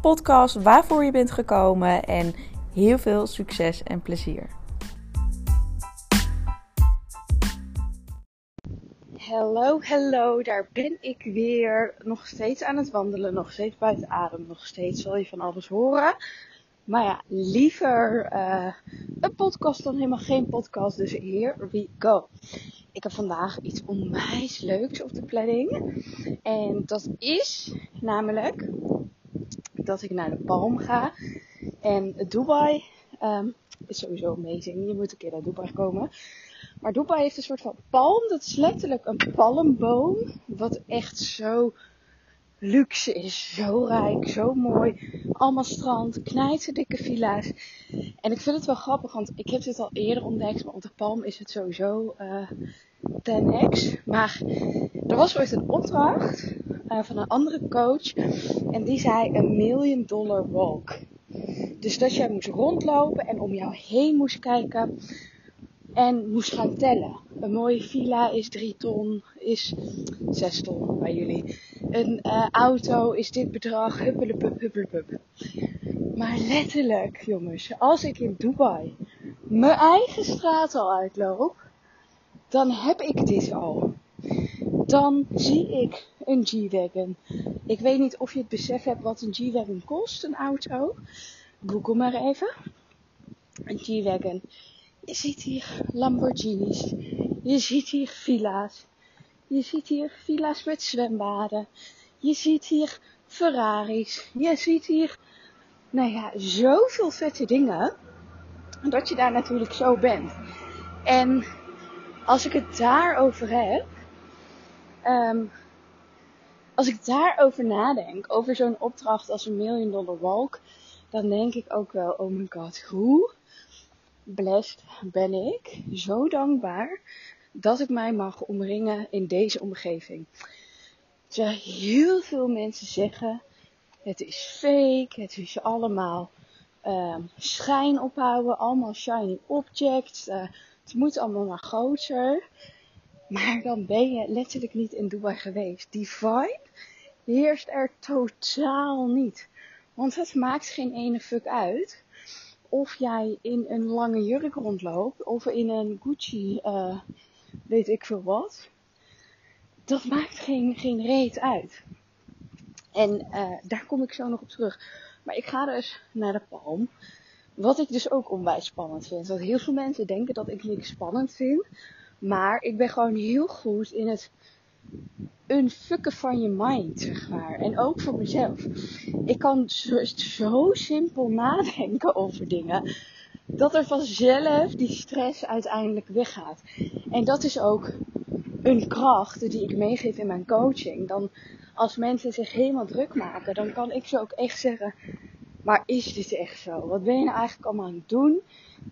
podcast 0.00 0.62
waarvoor 0.62 1.04
je 1.04 1.10
bent 1.10 1.30
gekomen 1.30 2.04
en 2.04 2.34
heel 2.74 2.98
veel 2.98 3.26
succes 3.26 3.82
en 3.82 4.02
plezier. 4.02 4.46
Hallo, 9.16 9.80
hallo, 9.82 10.42
daar 10.42 10.68
ben 10.72 10.98
ik 11.00 11.22
weer. 11.32 11.94
Nog 11.98 12.26
steeds 12.26 12.62
aan 12.62 12.76
het 12.76 12.90
wandelen, 12.90 13.34
nog 13.34 13.52
steeds 13.52 13.78
buiten 13.78 14.10
adem, 14.10 14.44
nog 14.48 14.66
steeds 14.66 15.02
zal 15.02 15.16
je 15.16 15.26
van 15.26 15.40
alles 15.40 15.68
horen. 15.68 16.16
Maar 16.84 17.04
ja, 17.04 17.22
liever 17.26 18.32
uh, 18.32 18.74
een 19.20 19.34
podcast 19.34 19.84
dan 19.84 19.94
helemaal 19.94 20.18
geen 20.18 20.46
podcast. 20.46 20.96
Dus 20.96 21.12
here 21.12 21.68
we 21.70 21.88
go. 21.98 22.28
Ik 22.92 23.02
heb 23.02 23.12
vandaag 23.12 23.60
iets 23.60 23.82
onwijs 23.84 24.60
leuks 24.60 25.02
op 25.02 25.12
de 25.12 25.22
planning. 25.22 25.94
En 26.42 26.82
dat 26.86 27.08
is 27.18 27.74
namelijk 28.00 28.68
dat 29.88 30.02
ik 30.02 30.10
naar 30.10 30.30
de 30.30 30.36
Palm 30.36 30.78
ga. 30.78 31.12
En 31.80 32.14
Dubai 32.28 32.82
um, 33.22 33.54
is 33.86 33.98
sowieso 33.98 34.32
amazing. 34.32 34.86
Je 34.86 34.94
moet 34.94 35.12
een 35.12 35.18
keer 35.18 35.30
naar 35.32 35.42
Dubai 35.42 35.72
komen. 35.72 36.10
Maar 36.80 36.92
Dubai 36.92 37.22
heeft 37.22 37.36
een 37.36 37.42
soort 37.42 37.60
van 37.60 37.74
palm. 37.90 38.28
Dat 38.28 38.42
is 38.42 38.56
letterlijk 38.56 39.06
een 39.06 39.32
palmboom. 39.34 40.16
Wat 40.46 40.80
echt 40.86 41.18
zo 41.18 41.72
luxe 42.58 43.12
is. 43.12 43.54
Zo 43.54 43.84
rijk, 43.84 44.28
zo 44.28 44.54
mooi. 44.54 45.10
Allemaal 45.32 45.64
strand, 45.64 46.20
dikke 46.74 46.96
villa's. 46.96 47.52
En 48.20 48.32
ik 48.32 48.40
vind 48.40 48.56
het 48.56 48.64
wel 48.64 48.74
grappig, 48.74 49.12
want 49.12 49.32
ik 49.34 49.50
heb 49.50 49.62
dit 49.62 49.78
al 49.78 49.90
eerder 49.92 50.24
ontdekt. 50.24 50.64
Maar 50.64 50.74
op 50.74 50.82
de 50.82 50.90
Palm 50.96 51.24
is 51.24 51.38
het 51.38 51.50
sowieso 51.50 52.14
uh, 52.20 52.50
10x. 53.22 54.04
Maar 54.04 54.40
er 55.06 55.16
was 55.16 55.38
ooit 55.38 55.52
een 55.52 55.68
opdracht 55.68 56.56
van 56.88 57.16
een 57.16 57.26
andere 57.26 57.60
coach. 57.68 58.14
En 58.70 58.84
die 58.84 59.00
zei 59.00 59.30
een 59.32 59.56
million 59.56 60.02
dollar 60.06 60.50
walk. 60.50 60.98
Dus 61.80 61.98
dat 61.98 62.14
jij 62.14 62.30
moest 62.30 62.48
rondlopen 62.48 63.26
en 63.26 63.40
om 63.40 63.54
jou 63.54 63.74
heen 63.74 64.16
moest 64.16 64.38
kijken. 64.38 64.98
En 65.92 66.30
moest 66.30 66.52
gaan 66.52 66.76
tellen. 66.76 67.16
Een 67.40 67.52
mooie 67.52 67.82
villa 67.82 68.30
is 68.30 68.48
3 68.48 68.76
ton, 68.78 69.22
is 69.38 69.74
6 70.30 70.62
ton 70.62 70.98
bij 70.98 71.14
jullie. 71.14 71.58
Een 71.90 72.20
uh, 72.22 72.46
auto 72.50 73.12
is 73.12 73.30
dit 73.30 73.50
bedrag, 73.50 73.98
huppelepup, 73.98 74.60
huppelepup. 74.60 75.18
Maar 76.14 76.38
letterlijk, 76.38 77.22
jongens, 77.24 77.72
als 77.78 78.04
ik 78.04 78.18
in 78.18 78.34
Dubai 78.38 78.96
mijn 79.48 79.78
eigen 79.78 80.24
straat 80.24 80.74
al 80.74 80.92
uitloop, 80.92 81.56
dan 82.48 82.70
heb 82.70 83.00
ik 83.00 83.26
dit 83.26 83.52
al. 83.52 83.94
Dan 84.86 85.26
zie 85.34 85.82
ik 85.82 86.06
een 86.28 86.46
G-Wagon. 86.46 87.16
Ik 87.66 87.80
weet 87.80 87.98
niet 87.98 88.16
of 88.16 88.32
je 88.32 88.38
het 88.38 88.48
besef 88.48 88.84
hebt 88.84 89.02
wat 89.02 89.22
een 89.22 89.34
G-Wagon 89.34 89.82
kost, 89.84 90.24
een 90.24 90.34
auto. 90.34 90.94
Google 91.66 91.94
maar 91.94 92.14
even. 92.14 92.54
Een 93.64 93.78
G-Wagon. 93.78 94.42
Je 95.04 95.14
ziet 95.14 95.42
hier 95.42 95.80
Lamborghinis. 95.92 96.94
Je 97.42 97.58
ziet 97.58 97.88
hier 97.88 98.08
villa's. 98.08 98.86
Je 99.46 99.62
ziet 99.62 99.88
hier 99.88 100.12
villa's 100.24 100.64
met 100.64 100.82
zwembaden. 100.82 101.66
Je 102.18 102.34
ziet 102.34 102.64
hier 102.64 103.00
Ferraris. 103.26 104.30
Je 104.32 104.56
ziet 104.56 104.86
hier, 104.86 105.18
nou 105.90 106.10
ja, 106.10 106.32
zoveel 106.36 107.10
vette 107.10 107.44
dingen. 107.44 107.96
Dat 108.82 109.08
je 109.08 109.14
daar 109.14 109.32
natuurlijk 109.32 109.72
zo 109.72 109.96
bent. 109.96 110.32
En 111.04 111.44
als 112.24 112.46
ik 112.46 112.52
het 112.52 112.76
daarover 112.76 113.48
heb, 113.50 113.86
um, 115.06 115.50
als 116.78 116.88
ik 116.88 117.04
daarover 117.04 117.64
nadenk, 117.64 118.24
over 118.28 118.56
zo'n 118.56 118.76
opdracht 118.78 119.30
als 119.30 119.46
een 119.46 119.56
million 119.56 119.90
dollar 119.90 120.18
walk, 120.18 120.60
dan 121.10 121.28
denk 121.28 121.54
ik 121.54 121.64
ook 121.68 121.92
wel, 121.92 122.10
oh 122.10 122.30
my 122.30 122.46
god, 122.48 122.80
hoe 122.80 123.32
blessed 124.22 124.82
ben 125.02 125.32
ik, 125.32 125.80
zo 125.94 126.28
dankbaar 126.28 127.00
dat 127.52 127.80
ik 127.80 127.88
mij 127.88 128.12
mag 128.12 128.40
omringen 128.40 129.06
in 129.10 129.26
deze 129.26 129.60
omgeving. 129.60 130.24
Terwijl 131.26 131.56
heel 131.56 132.20
veel 132.20 132.48
mensen 132.48 132.86
zeggen, 132.86 133.42
het 134.02 134.20
is 134.20 134.36
fake, 134.36 135.20
het 135.20 135.36
is 135.36 135.60
allemaal 135.62 136.30
um, 136.86 137.30
schijn 137.38 138.00
ophouden, 138.00 138.58
allemaal 138.58 138.94
shiny 138.94 139.38
objects, 139.46 140.28
uh, 140.28 140.46
het 140.82 140.94
moet 140.94 141.18
allemaal 141.18 141.44
maar 141.44 141.58
groter. 141.58 142.48
Maar 143.28 143.62
dan 143.62 143.86
ben 143.86 144.12
je 144.12 144.28
letterlijk 144.28 144.74
niet 144.74 144.92
in 144.92 145.08
Dubai 145.08 145.36
geweest. 145.36 145.86
Die 145.90 146.08
vibe 146.08 146.60
heerst 147.24 147.68
er 147.68 147.90
totaal 147.98 149.06
niet. 149.06 149.48
Want 149.94 150.14
het 150.14 150.34
maakt 150.34 150.68
geen 150.68 150.94
ene 150.94 151.20
fuck 151.20 151.46
uit 151.46 152.02
of 152.68 152.94
jij 152.94 153.38
in 153.40 153.64
een 153.68 153.84
lange 153.84 154.24
jurk 154.24 154.54
rondloopt 154.54 155.22
of 155.24 155.46
in 155.46 155.68
een 155.68 156.00
Gucci, 156.02 156.60
uh, 156.64 157.00
weet 157.66 157.88
ik 157.88 158.04
veel 158.04 158.22
wat. 158.22 158.68
Dat 159.84 160.04
maakt 160.04 160.38
geen, 160.38 160.76
geen 160.76 161.02
reet 161.02 161.38
uit. 161.38 161.82
En 162.92 163.26
uh, 163.30 163.58
daar 163.62 163.86
kom 163.86 164.02
ik 164.02 164.12
zo 164.12 164.28
nog 164.28 164.40
op 164.40 164.48
terug. 164.48 164.80
Maar 165.22 165.34
ik 165.34 165.44
ga 165.44 165.64
dus 165.64 166.02
naar 166.12 166.32
de 166.32 166.42
Palm. 166.48 166.88
Wat 167.54 167.78
ik 167.78 167.88
dus 167.88 168.10
ook 168.10 168.30
onwijs 168.30 168.64
spannend 168.64 169.06
vind. 169.06 169.28
Want 169.28 169.40
heel 169.40 169.58
veel 169.58 169.72
mensen 169.72 170.06
denken 170.06 170.34
dat 170.34 170.48
ik 170.48 170.64
niks 170.64 170.88
spannend 170.88 171.32
vind. 171.32 171.66
Maar 172.18 172.62
ik 172.62 172.76
ben 172.76 172.88
gewoon 172.88 173.14
heel 173.14 173.46
goed 173.46 173.92
in 173.92 174.08
het 174.08 174.30
unfucken 175.46 176.12
van 176.12 176.40
je 176.40 176.48
mind, 176.48 177.00
zeg 177.00 177.30
maar. 177.30 177.58
En 177.58 177.78
ook 177.78 178.00
voor 178.00 178.18
mezelf. 178.18 178.64
Ik 179.24 179.38
kan 179.38 179.68
zo, 179.68 180.04
zo 180.04 180.68
simpel 180.72 181.28
nadenken 181.28 182.14
over 182.14 182.48
dingen. 182.48 182.94
Dat 183.46 183.74
er 183.74 183.84
vanzelf 183.84 184.74
die 184.74 184.92
stress 184.92 185.46
uiteindelijk 185.46 186.08
weggaat. 186.08 186.62
En 187.10 187.24
dat 187.24 187.44
is 187.44 187.60
ook 187.60 187.92
een 188.62 188.88
kracht 188.88 189.50
die 189.50 189.62
ik 189.62 189.76
meegeef 189.76 190.18
in 190.18 190.26
mijn 190.26 190.46
coaching. 190.46 191.08
Dan 191.08 191.30
als 191.74 191.96
mensen 191.96 192.32
zich 192.32 192.52
helemaal 192.52 192.86
druk 192.86 193.14
maken, 193.14 193.54
dan 193.54 193.72
kan 193.72 193.90
ik 193.90 194.06
ze 194.06 194.20
ook 194.20 194.32
echt 194.32 194.58
zeggen. 194.58 194.94
Maar 195.68 195.82
is 195.86 196.12
dit 196.14 196.32
echt 196.32 196.60
zo? 196.60 196.86
Wat 196.86 197.04
ben 197.04 197.18
je 197.18 197.24
nou 197.24 197.36
eigenlijk 197.36 197.66
allemaal 197.66 197.86
aan 197.86 197.94
het 197.94 198.08
doen? 198.08 198.40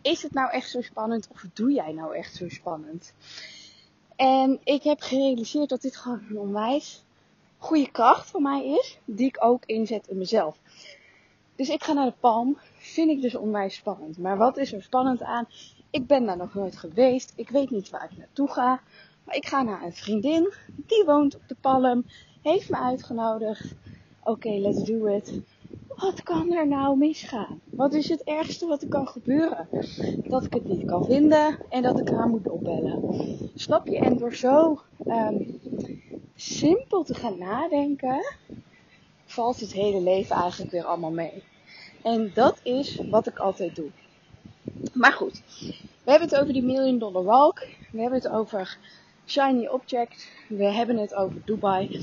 Is 0.02 0.22
het 0.22 0.32
nou 0.32 0.50
echt 0.50 0.70
zo 0.70 0.80
spannend 0.80 1.28
of 1.32 1.44
doe 1.52 1.72
jij 1.72 1.92
nou 1.92 2.16
echt 2.16 2.34
zo 2.34 2.48
spannend? 2.48 3.12
En 4.16 4.60
ik 4.64 4.82
heb 4.82 5.00
gerealiseerd 5.00 5.68
dat 5.68 5.82
dit 5.82 5.96
gewoon 5.96 6.20
een 6.28 6.38
onwijs 6.38 7.04
goede 7.58 7.90
kracht 7.90 8.30
voor 8.30 8.42
mij 8.42 8.66
is, 8.66 8.98
die 9.04 9.26
ik 9.26 9.44
ook 9.44 9.64
inzet 9.64 10.06
in 10.06 10.18
mezelf. 10.18 10.58
Dus 11.54 11.68
ik 11.68 11.84
ga 11.84 11.92
naar 11.92 12.06
de 12.06 12.14
Palm, 12.20 12.58
vind 12.78 13.10
ik 13.10 13.20
dus 13.20 13.34
onwijs 13.34 13.74
spannend. 13.74 14.18
Maar 14.18 14.36
wat 14.36 14.56
is 14.56 14.72
er 14.72 14.82
spannend 14.82 15.22
aan? 15.22 15.48
Ik 15.90 16.06
ben 16.06 16.26
daar 16.26 16.36
nog 16.36 16.54
nooit 16.54 16.76
geweest, 16.76 17.32
ik 17.36 17.48
weet 17.48 17.70
niet 17.70 17.90
waar 17.90 18.08
ik 18.10 18.18
naartoe 18.18 18.48
ga. 18.48 18.80
Maar 19.24 19.36
ik 19.36 19.46
ga 19.46 19.62
naar 19.62 19.82
een 19.82 19.94
vriendin, 19.94 20.52
die 20.76 21.04
woont 21.04 21.34
op 21.34 21.42
de 21.46 21.56
Palm, 21.60 22.04
heeft 22.42 22.70
me 22.70 22.76
uitgenodigd. 22.76 23.74
Oké, 24.24 24.50
let's 24.50 24.84
do 24.84 25.06
it 25.06 25.40
wat 25.96 26.22
kan 26.22 26.52
er 26.52 26.66
nou 26.66 26.98
misgaan? 26.98 27.60
Wat 27.64 27.94
is 27.94 28.08
het 28.08 28.22
ergste 28.22 28.66
wat 28.66 28.82
er 28.82 28.88
kan 28.88 29.08
gebeuren? 29.08 29.68
Dat 30.28 30.44
ik 30.44 30.52
het 30.52 30.68
niet 30.68 30.84
kan 30.84 31.04
vinden 31.04 31.58
en 31.68 31.82
dat 31.82 32.00
ik 32.00 32.08
haar 32.08 32.28
moet 32.28 32.48
opbellen. 32.48 33.02
Snap 33.54 33.86
je? 33.86 33.98
En 33.98 34.16
door 34.16 34.34
zo 34.34 34.80
um, 35.06 35.60
simpel 36.34 37.02
te 37.04 37.14
gaan 37.14 37.38
nadenken, 37.38 38.34
valt 39.24 39.60
het 39.60 39.72
hele 39.72 40.00
leven 40.00 40.36
eigenlijk 40.36 40.70
weer 40.70 40.84
allemaal 40.84 41.12
mee. 41.12 41.42
En 42.02 42.30
dat 42.34 42.60
is 42.62 43.00
wat 43.10 43.26
ik 43.26 43.38
altijd 43.38 43.76
doe. 43.76 43.90
Maar 44.92 45.12
goed, 45.12 45.42
we 46.04 46.10
hebben 46.10 46.28
het 46.28 46.38
over 46.40 46.52
die 46.52 46.62
million 46.62 46.98
dollar 46.98 47.24
walk. 47.24 47.66
We 47.92 48.00
hebben 48.00 48.18
het 48.18 48.28
over 48.28 48.78
shiny 49.26 49.66
object. 49.66 50.28
We 50.48 50.64
hebben 50.64 50.96
het 50.96 51.14
over 51.14 51.42
Dubai. 51.44 52.00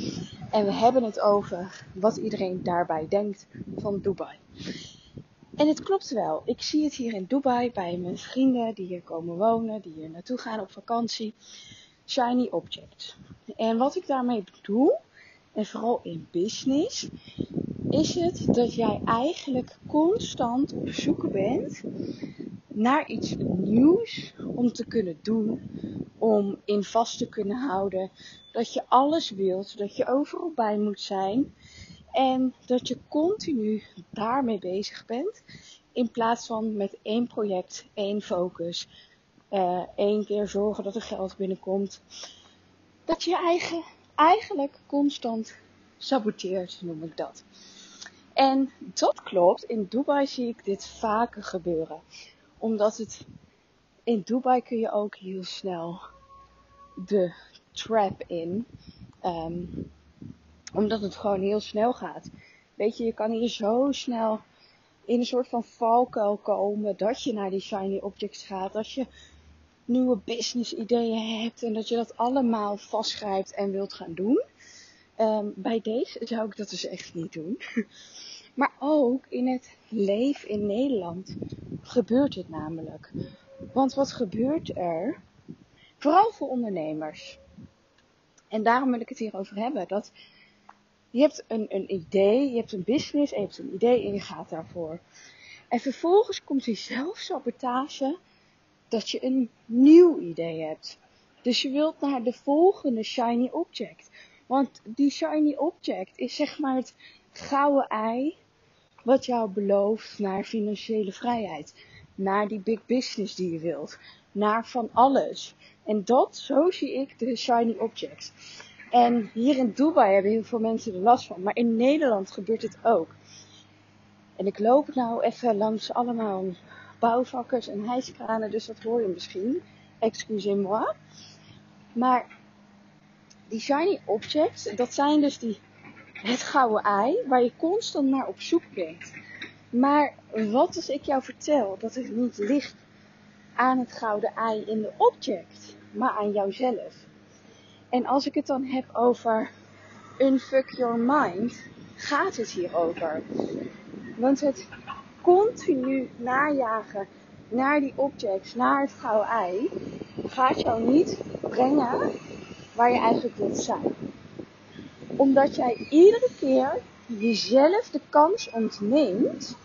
En 0.51 0.65
we 0.65 0.71
hebben 0.71 1.03
het 1.03 1.19
over 1.19 1.85
wat 1.93 2.17
iedereen 2.17 2.63
daarbij 2.63 3.07
denkt 3.09 3.47
van 3.77 3.99
Dubai. 3.99 4.37
En 5.55 5.67
het 5.67 5.83
klopt 5.83 6.09
wel. 6.09 6.41
Ik 6.45 6.61
zie 6.61 6.83
het 6.83 6.93
hier 6.93 7.13
in 7.13 7.25
Dubai 7.27 7.71
bij 7.71 7.97
mijn 7.97 8.17
vrienden 8.17 8.73
die 8.73 8.85
hier 8.85 9.01
komen 9.01 9.37
wonen, 9.37 9.81
die 9.81 9.93
hier 9.93 10.09
naartoe 10.09 10.37
gaan 10.37 10.59
op 10.59 10.71
vakantie. 10.71 11.33
Shiny 12.05 12.47
objects. 12.51 13.17
En 13.55 13.77
wat 13.77 13.95
ik 13.95 14.07
daarmee 14.07 14.43
bedoel, 14.55 14.91
en 15.53 15.65
vooral 15.65 15.99
in 16.03 16.27
business, 16.31 17.07
is 17.93 18.15
het 18.15 18.47
dat 18.51 18.73
jij 18.73 19.01
eigenlijk 19.05 19.77
constant 19.87 20.73
op 20.73 20.89
zoek 20.89 21.31
bent 21.31 21.81
naar 22.67 23.07
iets 23.07 23.35
nieuws 23.39 24.33
om 24.55 24.71
te 24.71 24.85
kunnen 24.85 25.19
doen, 25.21 25.61
om 26.17 26.61
in 26.65 26.83
vast 26.83 27.17
te 27.17 27.29
kunnen 27.29 27.57
houden, 27.57 28.11
dat 28.51 28.73
je 28.73 28.83
alles 28.87 29.29
wilt, 29.29 29.77
dat 29.77 29.95
je 29.95 30.07
overal 30.07 30.51
bij 30.55 30.77
moet 30.77 31.01
zijn 31.01 31.55
en 32.11 32.53
dat 32.65 32.87
je 32.87 32.97
continu 33.07 33.83
daarmee 34.09 34.59
bezig 34.59 35.05
bent 35.05 35.43
in 35.91 36.11
plaats 36.11 36.47
van 36.47 36.77
met 36.77 36.97
één 37.01 37.27
project, 37.27 37.85
één 37.93 38.21
focus, 38.21 38.87
uh, 39.51 39.83
één 39.95 40.25
keer 40.25 40.47
zorgen 40.47 40.83
dat 40.83 40.95
er 40.95 41.01
geld 41.01 41.37
binnenkomt, 41.37 42.01
dat 43.05 43.23
je 43.23 43.29
je 43.29 43.37
eigen 43.37 43.83
eigenlijk 44.15 44.79
constant 44.85 45.55
saboteert, 45.97 46.79
noem 46.81 47.03
ik 47.03 47.17
dat. 47.17 47.43
En 48.33 48.71
dat 48.77 49.23
klopt. 49.23 49.63
In 49.63 49.85
Dubai 49.89 50.27
zie 50.27 50.47
ik 50.47 50.65
dit 50.65 50.87
vaker 50.87 51.43
gebeuren. 51.43 51.99
Omdat 52.57 52.97
het 52.97 53.25
in 54.03 54.21
Dubai 54.25 54.61
kun 54.61 54.77
je 54.77 54.91
ook 54.91 55.15
heel 55.15 55.43
snel 55.43 55.99
de 57.05 57.33
trap 57.71 58.23
in. 58.27 58.65
Um, 59.23 59.91
omdat 60.73 61.01
het 61.01 61.15
gewoon 61.15 61.41
heel 61.41 61.59
snel 61.59 61.93
gaat. 61.93 62.29
Weet 62.75 62.97
je, 62.97 63.03
je 63.03 63.13
kan 63.13 63.31
hier 63.31 63.49
zo 63.49 63.87
snel 63.91 64.39
in 65.05 65.19
een 65.19 65.25
soort 65.25 65.47
van 65.47 65.63
valkuil 65.63 66.37
komen 66.37 66.97
dat 66.97 67.23
je 67.23 67.33
naar 67.33 67.49
die 67.49 67.59
shiny 67.59 67.97
objects 67.97 68.45
gaat. 68.45 68.73
Dat 68.73 68.91
je 68.91 69.05
nieuwe 69.85 70.17
business 70.25 70.73
ideeën 70.73 71.41
hebt 71.41 71.63
en 71.63 71.73
dat 71.73 71.87
je 71.87 71.95
dat 71.95 72.17
allemaal 72.17 72.77
vastgrijpt 72.77 73.53
en 73.53 73.71
wilt 73.71 73.93
gaan 73.93 74.13
doen. 74.13 74.43
Um, 75.23 75.53
bij 75.55 75.81
deze 75.81 76.19
zou 76.23 76.45
ik 76.45 76.57
dat 76.57 76.69
dus 76.69 76.85
echt 76.85 77.13
niet 77.13 77.33
doen. 77.33 77.57
Maar 78.53 78.71
ook 78.79 79.25
in 79.29 79.47
het 79.47 79.77
leven 79.89 80.49
in 80.49 80.65
Nederland 80.65 81.35
gebeurt 81.81 82.33
dit 82.33 82.49
namelijk. 82.49 83.11
Want 83.73 83.93
wat 83.93 84.11
gebeurt 84.11 84.77
er? 84.77 85.21
Vooral 85.97 86.31
voor 86.31 86.49
ondernemers. 86.49 87.39
En 88.47 88.63
daarom 88.63 88.91
wil 88.91 88.99
ik 88.99 89.09
het 89.09 89.17
hierover 89.17 89.55
hebben. 89.57 89.87
Dat 89.87 90.11
je 91.09 91.21
hebt 91.21 91.43
een, 91.47 91.65
een 91.69 91.93
idee, 91.93 92.51
je 92.51 92.57
hebt 92.57 92.71
een 92.71 92.83
business 92.83 93.31
je 93.31 93.39
hebt 93.39 93.57
een 93.57 93.73
idee 93.73 94.05
en 94.05 94.13
je 94.13 94.21
gaat 94.21 94.49
daarvoor. 94.49 94.99
En 95.67 95.79
vervolgens 95.79 96.43
komt 96.43 96.63
die 96.63 96.75
zelfsabotage 96.75 98.17
dat 98.87 99.09
je 99.09 99.25
een 99.25 99.49
nieuw 99.65 100.19
idee 100.19 100.61
hebt. 100.61 100.97
Dus 101.41 101.61
je 101.61 101.69
wilt 101.69 102.01
naar 102.01 102.23
de 102.23 102.33
volgende 102.33 103.03
shiny 103.03 103.49
object. 103.51 104.09
Want 104.45 104.81
die 104.83 105.09
shiny 105.09 105.55
object 105.55 106.17
is 106.17 106.35
zeg 106.35 106.59
maar 106.59 106.75
het 106.75 106.95
gouden 107.31 107.87
ei 107.87 108.35
wat 109.03 109.25
jou 109.25 109.49
belooft 109.49 110.19
naar 110.19 110.43
financiële 110.43 111.11
vrijheid. 111.11 111.85
Naar 112.15 112.47
die 112.47 112.59
big 112.59 112.85
business 112.85 113.35
die 113.35 113.51
je 113.51 113.59
wilt. 113.59 113.99
Naar 114.31 114.67
van 114.67 114.89
alles. 114.93 115.55
En 115.85 116.03
dat, 116.05 116.37
zo 116.37 116.71
zie 116.71 116.93
ik 116.93 117.19
de 117.19 117.35
shiny 117.35 117.75
objects. 117.79 118.31
En 118.91 119.29
hier 119.33 119.57
in 119.57 119.71
Dubai 119.71 120.13
hebben 120.13 120.31
heel 120.31 120.43
veel 120.43 120.59
mensen 120.59 120.93
er 120.93 120.99
last 120.99 121.27
van. 121.27 121.41
Maar 121.41 121.55
in 121.55 121.75
Nederland 121.75 122.31
gebeurt 122.31 122.61
het 122.61 122.77
ook. 122.83 123.15
En 124.35 124.45
ik 124.45 124.59
loop 124.59 124.95
nou 124.95 125.21
even 125.21 125.57
langs 125.57 125.93
allemaal 125.93 126.45
bouwvakkers 126.99 127.67
en 127.67 127.87
hijskranen, 127.87 128.51
dus 128.51 128.65
dat 128.65 128.79
hoor 128.79 129.01
je 129.01 129.07
misschien. 129.07 129.61
Excusez-moi. 129.99 130.93
Maar 131.93 132.25
die 133.53 133.61
shiny 133.61 133.99
objects, 134.05 134.63
dat 134.75 134.93
zijn 134.93 135.21
dus 135.21 135.37
die, 135.37 135.59
het 136.13 136.41
gouden 136.43 136.83
ei 136.83 137.17
waar 137.27 137.43
je 137.43 137.51
constant 137.57 138.09
naar 138.09 138.27
op 138.27 138.41
zoek 138.41 138.63
bent. 138.73 139.13
Maar 139.69 140.13
wat 140.31 140.75
als 140.75 140.89
ik 140.89 141.03
jou 141.03 141.23
vertel 141.23 141.77
dat 141.79 141.93
het 141.93 142.15
niet 142.15 142.37
ligt 142.37 142.75
aan 143.55 143.79
het 143.79 143.91
gouden 143.91 144.33
ei 144.35 144.61
in 144.65 144.81
de 144.81 144.91
object, 144.97 145.77
maar 145.91 146.09
aan 146.09 146.31
jouzelf? 146.31 146.95
En 147.89 148.05
als 148.05 148.25
ik 148.25 148.33
het 148.33 148.45
dan 148.45 148.63
heb 148.63 148.89
over 148.93 149.51
unfuck 150.17 150.69
your 150.69 150.97
mind, 150.97 151.69
gaat 151.95 152.35
het 152.35 152.49
hier 152.49 152.75
over. 152.75 153.23
Want 154.15 154.39
het 154.39 154.67
continu 155.21 156.09
najagen 156.15 157.07
naar 157.47 157.79
die 157.79 157.93
objects, 157.95 158.53
naar 158.53 158.81
het 158.81 158.93
gouden 158.93 159.27
ei, 159.27 159.71
gaat 160.23 160.61
jou 160.61 160.83
niet 160.83 161.23
brengen 161.49 161.97
waar 162.75 162.91
je 162.91 162.99
eigenlijk 162.99 163.35
wilt 163.35 163.57
zijn. 163.57 163.95
Omdat 165.15 165.55
jij 165.55 165.87
iedere 165.89 166.29
keer 166.39 166.81
jezelf 167.05 167.89
de 167.89 168.01
kans 168.09 168.49
ontneemt 168.49 169.57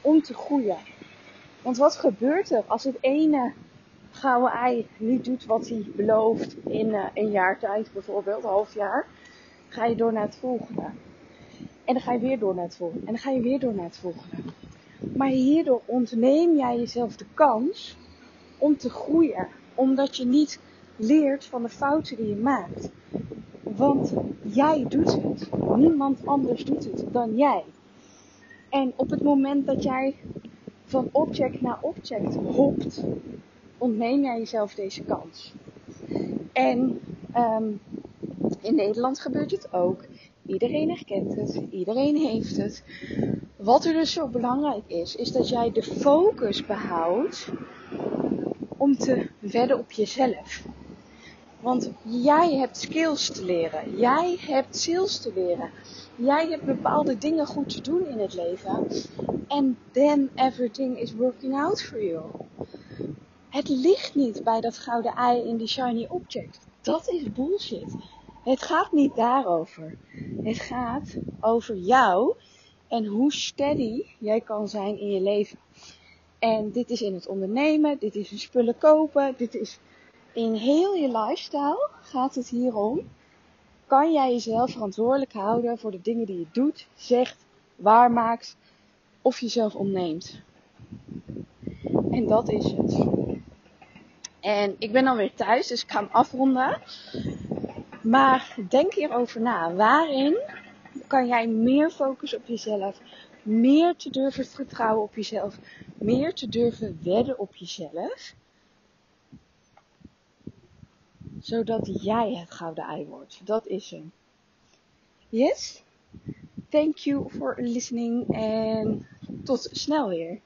om 0.00 0.22
te 0.22 0.34
groeien. 0.34 0.78
Want 1.62 1.76
wat 1.76 1.96
gebeurt 1.96 2.50
er 2.50 2.64
als 2.66 2.84
het 2.84 2.96
ene 3.00 3.52
gouden 4.10 4.50
ei 4.50 4.86
niet 4.96 5.24
doet 5.24 5.46
wat 5.46 5.68
hij 5.68 5.86
belooft 5.96 6.56
in 6.64 6.88
uh, 6.88 7.04
een 7.14 7.30
jaar 7.30 7.58
tijd, 7.58 7.92
bijvoorbeeld, 7.92 8.44
een 8.44 8.50
half 8.50 8.74
jaar? 8.74 9.06
Ga 9.68 9.84
je 9.84 9.96
door 9.96 10.12
naar 10.12 10.26
het 10.26 10.36
volgende. 10.36 10.90
En 11.84 11.94
dan 11.94 12.02
ga 12.02 12.12
je 12.12 12.18
weer 12.18 12.38
door 12.38 12.54
naar 12.54 12.64
het 12.64 12.76
volgende. 12.76 13.06
En 13.06 13.12
dan 13.12 13.22
ga 13.22 13.30
je 13.30 13.40
weer 13.40 13.60
door 13.60 13.74
naar 13.74 13.84
het 13.84 13.98
volgende. 13.98 14.36
Maar 15.16 15.28
hierdoor 15.28 15.80
ontneem 15.84 16.56
jij 16.56 16.76
jezelf 16.76 17.16
de 17.16 17.26
kans 17.34 17.96
om 18.58 18.76
te 18.76 18.90
groeien. 18.90 19.48
Omdat 19.74 20.16
je 20.16 20.26
niet 20.26 20.60
leert 20.98 21.44
van 21.44 21.62
de 21.62 21.68
fouten 21.68 22.16
die 22.16 22.28
je 22.28 22.36
maakt. 22.36 22.90
Want 23.62 24.12
jij 24.42 24.84
doet 24.88 25.22
het. 25.22 25.48
Niemand 25.76 26.26
anders 26.26 26.64
doet 26.64 26.84
het 26.84 27.04
dan 27.12 27.36
jij. 27.36 27.64
En 28.68 28.92
op 28.96 29.10
het 29.10 29.22
moment 29.22 29.66
dat 29.66 29.82
jij 29.82 30.14
van 30.84 31.08
object 31.12 31.60
naar 31.60 31.78
object 31.80 32.34
hopt, 32.34 33.04
ontneem 33.78 34.22
jij 34.22 34.38
jezelf 34.38 34.74
deze 34.74 35.02
kans. 35.02 35.54
En 36.52 37.00
um, 37.36 37.80
in 38.60 38.74
Nederland 38.74 39.20
gebeurt 39.20 39.50
het 39.50 39.72
ook. 39.72 40.04
Iedereen 40.46 40.88
herkent 40.88 41.34
het, 41.34 41.62
iedereen 41.70 42.16
heeft 42.16 42.56
het. 42.56 42.84
Wat 43.56 43.84
er 43.84 43.92
dus 43.92 44.12
zo 44.12 44.28
belangrijk 44.28 44.84
is, 44.86 45.16
is 45.16 45.32
dat 45.32 45.48
jij 45.48 45.72
de 45.72 45.82
focus 45.82 46.66
behoudt 46.66 47.48
om 48.76 48.96
te 48.96 49.28
wedden 49.38 49.78
op 49.78 49.92
jezelf. 49.92 50.62
Want 51.60 51.90
jij 52.02 52.54
hebt 52.54 52.76
skills 52.76 53.30
te 53.30 53.44
leren. 53.44 53.98
Jij 53.98 54.38
hebt 54.40 54.76
sales 54.76 55.20
te 55.20 55.32
leren. 55.34 55.70
Jij 56.16 56.48
hebt 56.48 56.64
bepaalde 56.64 57.18
dingen 57.18 57.46
goed 57.46 57.68
te 57.68 57.80
doen 57.80 58.06
in 58.06 58.18
het 58.18 58.34
leven. 58.34 58.86
And 59.48 59.76
then 59.92 60.30
everything 60.34 60.98
is 60.98 61.14
working 61.14 61.54
out 61.54 61.82
for 61.82 62.04
you. 62.04 62.22
Het 63.48 63.68
ligt 63.68 64.14
niet 64.14 64.44
bij 64.44 64.60
dat 64.60 64.78
gouden 64.78 65.14
ei 65.14 65.48
in 65.48 65.56
die 65.56 65.68
shiny 65.68 66.06
object. 66.08 66.58
Dat 66.80 67.08
is 67.08 67.32
bullshit. 67.32 67.96
Het 68.44 68.62
gaat 68.62 68.92
niet 68.92 69.16
daarover. 69.16 69.96
Het 70.42 70.58
gaat 70.58 71.16
over 71.40 71.76
jou 71.76 72.34
en 72.88 73.04
hoe 73.04 73.32
steady 73.32 74.04
jij 74.18 74.40
kan 74.40 74.68
zijn 74.68 74.98
in 74.98 75.10
je 75.10 75.20
leven. 75.20 75.58
En 76.38 76.70
dit 76.70 76.90
is 76.90 77.02
in 77.02 77.14
het 77.14 77.26
ondernemen, 77.26 77.98
dit 77.98 78.14
is 78.14 78.32
in 78.32 78.38
spullen 78.38 78.78
kopen, 78.78 79.34
dit 79.36 79.54
is 79.54 79.78
in 80.38 80.54
heel 80.54 80.94
je 80.94 81.08
lifestyle 81.08 81.90
gaat 82.00 82.34
het 82.34 82.48
hier 82.48 82.76
om. 82.76 83.10
Kan 83.86 84.12
jij 84.12 84.32
jezelf 84.32 84.70
verantwoordelijk 84.70 85.32
houden 85.32 85.78
voor 85.78 85.90
de 85.90 86.00
dingen 86.00 86.26
die 86.26 86.38
je 86.38 86.46
doet, 86.52 86.86
zegt, 86.94 87.36
waarmaakt 87.76 88.56
of 89.22 89.40
jezelf 89.40 89.74
ontneemt? 89.74 90.40
En 92.10 92.26
dat 92.26 92.48
is 92.48 92.64
het. 92.64 93.06
En 94.40 94.76
ik 94.78 94.92
ben 94.92 95.04
dan 95.04 95.16
weer 95.16 95.34
thuis, 95.34 95.66
dus 95.66 95.82
ik 95.82 95.90
ga 95.90 96.00
hem 96.00 96.08
afronden. 96.12 96.80
Maar 98.02 98.56
denk 98.68 98.94
hierover 98.94 99.40
na. 99.40 99.74
Waarin 99.74 100.38
kan 101.06 101.26
jij 101.26 101.46
meer 101.46 101.90
focussen 101.90 102.38
op 102.38 102.46
jezelf? 102.46 103.00
Meer 103.42 103.96
te 103.96 104.10
durven 104.10 104.46
vertrouwen 104.46 105.02
op 105.02 105.14
jezelf? 105.14 105.58
Meer 105.94 106.34
te 106.34 106.48
durven 106.48 107.00
wedden 107.02 107.38
op 107.38 107.56
jezelf? 107.56 108.34
Zodat 111.48 112.02
jij 112.02 112.34
het 112.34 112.50
gouden 112.50 112.84
ei 112.84 113.06
wordt. 113.06 113.40
Dat 113.44 113.66
is 113.66 113.90
hem. 113.90 114.12
Yes? 115.28 115.82
Thank 116.68 116.96
you 116.96 117.30
for 117.30 117.54
listening 117.60 118.34
en 118.34 119.06
tot 119.44 119.68
snel 119.72 120.08
weer. 120.08 120.40